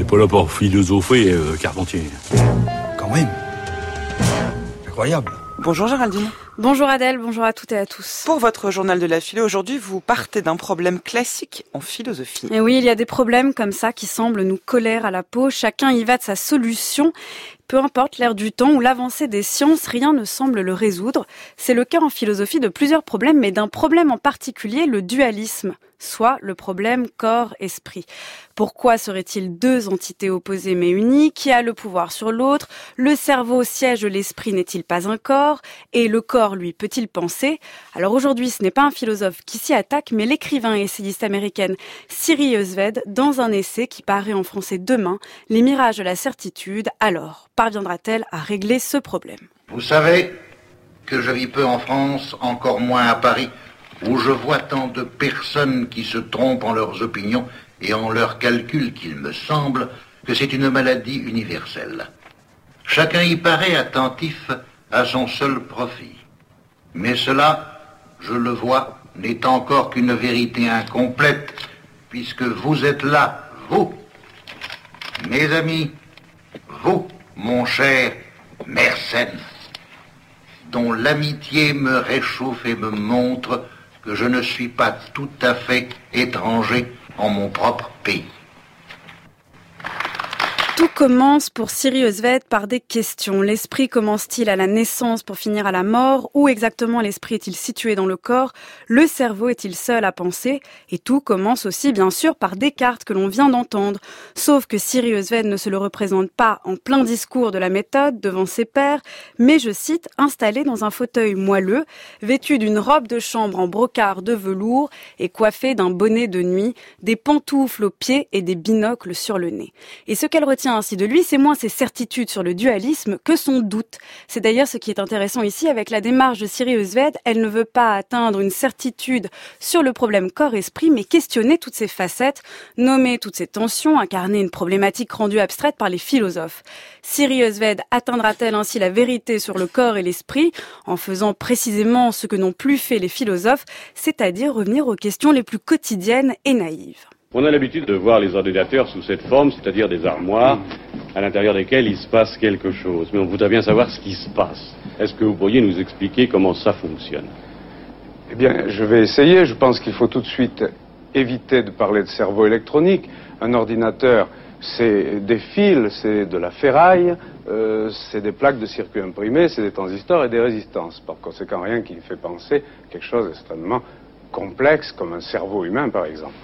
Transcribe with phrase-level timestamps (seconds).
[0.00, 2.02] n'est pas là pour philosopher, euh, Carpentier.
[2.98, 3.28] Quand même.
[4.86, 5.30] Incroyable.
[5.58, 6.30] Bonjour Géraldine.
[6.56, 8.22] Bonjour Adèle, bonjour à toutes et à tous.
[8.24, 12.48] Pour votre journal de la philo, aujourd'hui, vous partez d'un problème classique en philosophie.
[12.50, 15.22] Et oui, il y a des problèmes comme ça qui semblent nous coller à la
[15.22, 15.50] peau.
[15.50, 17.12] Chacun y va de sa solution.
[17.70, 21.24] Peu importe l'ère du temps ou l'avancée des sciences, rien ne semble le résoudre.
[21.56, 25.76] C'est le cas en philosophie de plusieurs problèmes, mais d'un problème en particulier, le dualisme,
[26.00, 28.06] soit le problème corps-esprit.
[28.56, 31.30] Pourquoi seraient-ils deux entités opposées mais unies?
[31.30, 32.68] Qui a le pouvoir sur l'autre?
[32.96, 35.62] Le cerveau siège l'esprit n'est-il pas un corps?
[35.92, 37.60] Et le corps, lui, peut-il penser?
[37.94, 41.76] Alors aujourd'hui, ce n'est pas un philosophe qui s'y attaque, mais l'écrivain et essayiste américaine
[42.08, 46.88] Siri Eusved, dans un essai qui paraît en français demain, Les mirages de la certitude,
[46.98, 50.32] alors parviendra-t-elle à régler ce problème Vous savez
[51.04, 53.50] que je vis peu en France, encore moins à Paris,
[54.06, 57.46] où je vois tant de personnes qui se trompent en leurs opinions
[57.82, 59.90] et en leurs calculs qu'il me semble
[60.26, 62.08] que c'est une maladie universelle.
[62.84, 64.50] Chacun y paraît attentif
[64.90, 66.16] à son seul profit.
[66.94, 67.78] Mais cela,
[68.20, 71.52] je le vois, n'est encore qu'une vérité incomplète,
[72.08, 73.92] puisque vous êtes là, vous,
[75.28, 75.90] mes amis,
[76.82, 77.06] vous,
[77.42, 78.12] mon cher
[78.66, 79.40] Mersenne,
[80.70, 83.64] dont l'amitié me réchauffe et me montre
[84.04, 88.26] que je ne suis pas tout à fait étranger en mon propre pays.
[91.00, 93.40] Commence pour Sirius Ved par des questions.
[93.40, 96.30] L'esprit commence-t-il à la naissance pour finir à la mort?
[96.34, 98.52] Où exactement l'esprit est-il situé dans le corps?
[98.86, 100.60] Le cerveau est-il seul à penser?
[100.90, 103.98] Et tout commence aussi bien sûr par Descartes que l'on vient d'entendre.
[104.34, 108.20] Sauf que Sirius Ved ne se le représente pas en plein discours de la méthode
[108.20, 109.00] devant ses pairs,
[109.38, 111.86] mais je cite, installé dans un fauteuil moelleux,
[112.20, 116.74] vêtu d'une robe de chambre en brocart de velours et coiffé d'un bonnet de nuit,
[117.02, 119.72] des pantoufles aux pieds et des binocles sur le nez.
[120.06, 123.60] Et ce qu'elle retient de lui, c'est moins ses certitudes sur le dualisme que son
[123.60, 123.98] doute.
[124.28, 127.16] C'est d'ailleurs ce qui est intéressant ici avec la démarche de Siri Eusved.
[127.24, 131.88] Elle ne veut pas atteindre une certitude sur le problème corps-esprit, mais questionner toutes ces
[131.88, 132.42] facettes,
[132.76, 136.62] nommer toutes ces tensions, incarner une problématique rendue abstraite par les philosophes.
[137.02, 140.52] Siri Eusved atteindra-t-elle ainsi la vérité sur le corps et l'esprit
[140.86, 143.64] en faisant précisément ce que n'ont plus fait les philosophes,
[143.94, 147.06] c'est-à-dire revenir aux questions les plus quotidiennes et naïves?
[147.32, 150.58] On a l'habitude de voir les ordinateurs sous cette forme, c'est-à-dire des armoires
[151.14, 153.08] à l'intérieur desquelles il se passe quelque chose.
[153.12, 154.74] Mais on voudrait bien savoir ce qui se passe.
[154.98, 157.26] Est-ce que vous pourriez nous expliquer comment ça fonctionne?
[158.32, 159.44] Eh bien, je vais essayer.
[159.44, 160.64] Je pense qu'il faut tout de suite
[161.14, 163.08] éviter de parler de cerveau électronique.
[163.40, 164.26] Un ordinateur,
[164.60, 167.14] c'est des fils, c'est de la ferraille,
[167.48, 170.98] euh, c'est des plaques de circuit imprimés, c'est des transistors et des résistances.
[170.98, 173.82] Par conséquent, rien qui fait penser quelque chose d'extrêmement
[174.32, 176.34] complexe, comme un cerveau humain, par exemple.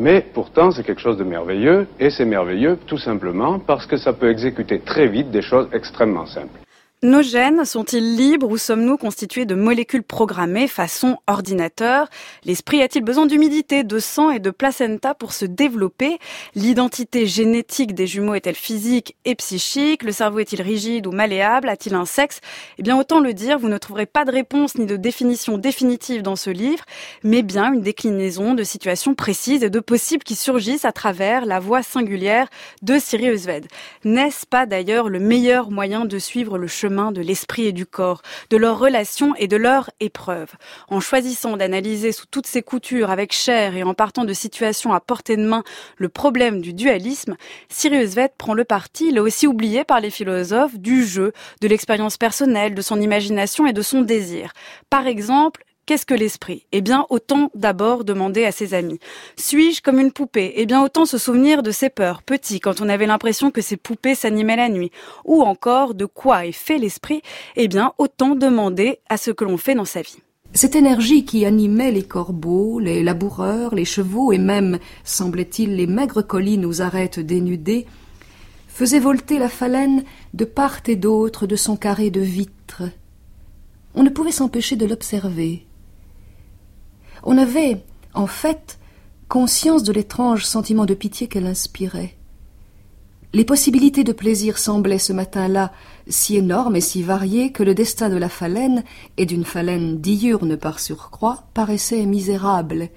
[0.00, 4.12] Mais pourtant, c'est quelque chose de merveilleux, et c'est merveilleux tout simplement parce que ça
[4.12, 6.63] peut exécuter très vite des choses extrêmement simples.
[7.04, 12.08] Nos gènes sont-ils libres ou sommes-nous constitués de molécules programmées façon ordinateur?
[12.46, 16.18] L'esprit a-t-il besoin d'humidité, de sang et de placenta pour se développer?
[16.54, 20.02] L'identité génétique des jumeaux est-elle physique et psychique?
[20.02, 21.68] Le cerveau est-il rigide ou malléable?
[21.68, 22.40] A-t-il un sexe?
[22.78, 26.22] Eh bien, autant le dire, vous ne trouverez pas de réponse ni de définition définitive
[26.22, 26.86] dans ce livre,
[27.22, 31.60] mais bien une déclinaison de situations précises et de possibles qui surgissent à travers la
[31.60, 32.48] voix singulière
[32.80, 33.66] de Siri Eusved.
[34.04, 38.22] N'est-ce pas d'ailleurs le meilleur moyen de suivre le chemin de l'esprit et du corps,
[38.50, 40.52] de leurs relations et de leurs épreuves.
[40.88, 45.00] En choisissant d'analyser sous toutes ses coutures avec chair et en partant de situations à
[45.00, 45.64] portée de main
[45.96, 47.36] le problème du dualisme,
[47.68, 52.16] Sirius Vett prend le parti, là aussi oublié par les philosophes, du jeu, de l'expérience
[52.16, 54.52] personnelle, de son imagination et de son désir.
[54.90, 56.66] Par exemple, Qu'est-ce que l'esprit?
[56.72, 58.98] Eh bien, autant d'abord demander à ses amis.
[59.36, 60.54] Suis-je comme une poupée?
[60.56, 63.76] Eh bien, autant se souvenir de ses peurs, petit, quand on avait l'impression que ces
[63.76, 64.90] poupées s'animaient la nuit.
[65.26, 67.20] Ou encore, de quoi est fait l'esprit?
[67.56, 70.22] Eh bien, autant demander à ce que l'on fait dans sa vie.
[70.54, 76.26] Cette énergie qui animait les corbeaux, les laboureurs, les chevaux et même, semblait-il, les maigres
[76.26, 77.86] collines aux arêtes dénudées,
[78.68, 82.84] faisait volter la phalène de part et d'autre de son carré de vitres.
[83.94, 85.66] On ne pouvait s'empêcher de l'observer,
[87.24, 87.82] on avait,
[88.12, 88.78] en fait,
[89.28, 92.14] conscience de l'étrange sentiment de pitié qu'elle inspirait.
[93.32, 95.72] Les possibilités de plaisir semblaient ce matin-là
[96.06, 98.84] si énormes et si variées que le destin de la phalène,
[99.16, 102.90] et d'une phalène diurne par surcroît, paraissait misérable,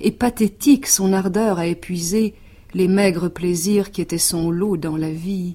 [0.00, 2.34] et pathétique son ardeur à épuiser
[2.72, 5.54] les maigres plaisirs qui étaient son lot dans la vie.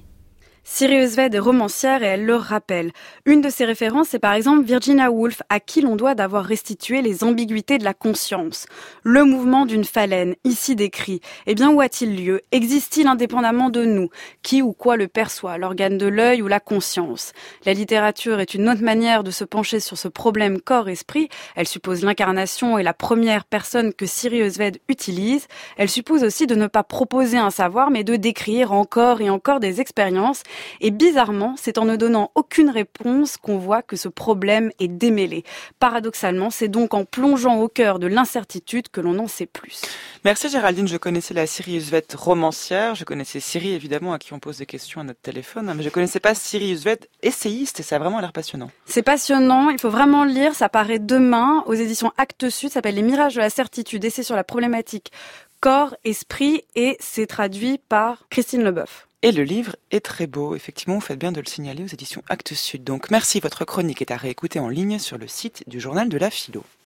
[0.72, 2.92] Sirius Ved est romancière et elle le rappelle.
[3.26, 7.02] Une de ses références, c'est par exemple Virginia Woolf, à qui l'on doit d'avoir restitué
[7.02, 8.66] les ambiguïtés de la conscience.
[9.02, 11.20] Le mouvement d'une phalène, ici décrit.
[11.48, 12.42] Eh bien, où a-t-il lieu?
[12.52, 14.10] Existe-t-il indépendamment de nous?
[14.42, 15.58] Qui ou quoi le perçoit?
[15.58, 17.32] L'organe de l'œil ou la conscience?
[17.66, 21.28] La littérature est une autre manière de se pencher sur ce problème corps-esprit.
[21.56, 25.48] Elle suppose l'incarnation et la première personne que Sirius Ved utilise.
[25.76, 29.58] Elle suppose aussi de ne pas proposer un savoir, mais de décrire encore et encore
[29.58, 30.44] des expériences
[30.80, 35.44] et bizarrement, c'est en ne donnant aucune réponse qu'on voit que ce problème est démêlé.
[35.78, 39.82] Paradoxalement, c'est donc en plongeant au cœur de l'incertitude que l'on en sait plus.
[40.24, 44.38] Merci Géraldine, je connaissais la Sirius Vet romancière, je connaissais Siri évidemment à qui on
[44.38, 47.82] pose des questions à notre téléphone, hein, mais je connaissais pas Sirius Vet essayiste et
[47.82, 48.70] ça a vraiment l'air passionnant.
[48.86, 52.74] C'est passionnant, il faut vraiment le lire, ça paraît demain aux éditions Actes Sud, ça
[52.74, 55.10] s'appelle Les mirages de la certitude, essai sur la problématique
[55.60, 59.06] corps, esprit et c'est traduit par Christine Leboeuf.
[59.22, 60.54] Et le livre est très beau.
[60.54, 62.84] Effectivement, vous faites bien de le signaler aux éditions Actes Sud.
[62.84, 66.16] Donc merci, votre chronique est à réécouter en ligne sur le site du journal de
[66.16, 66.64] la philo.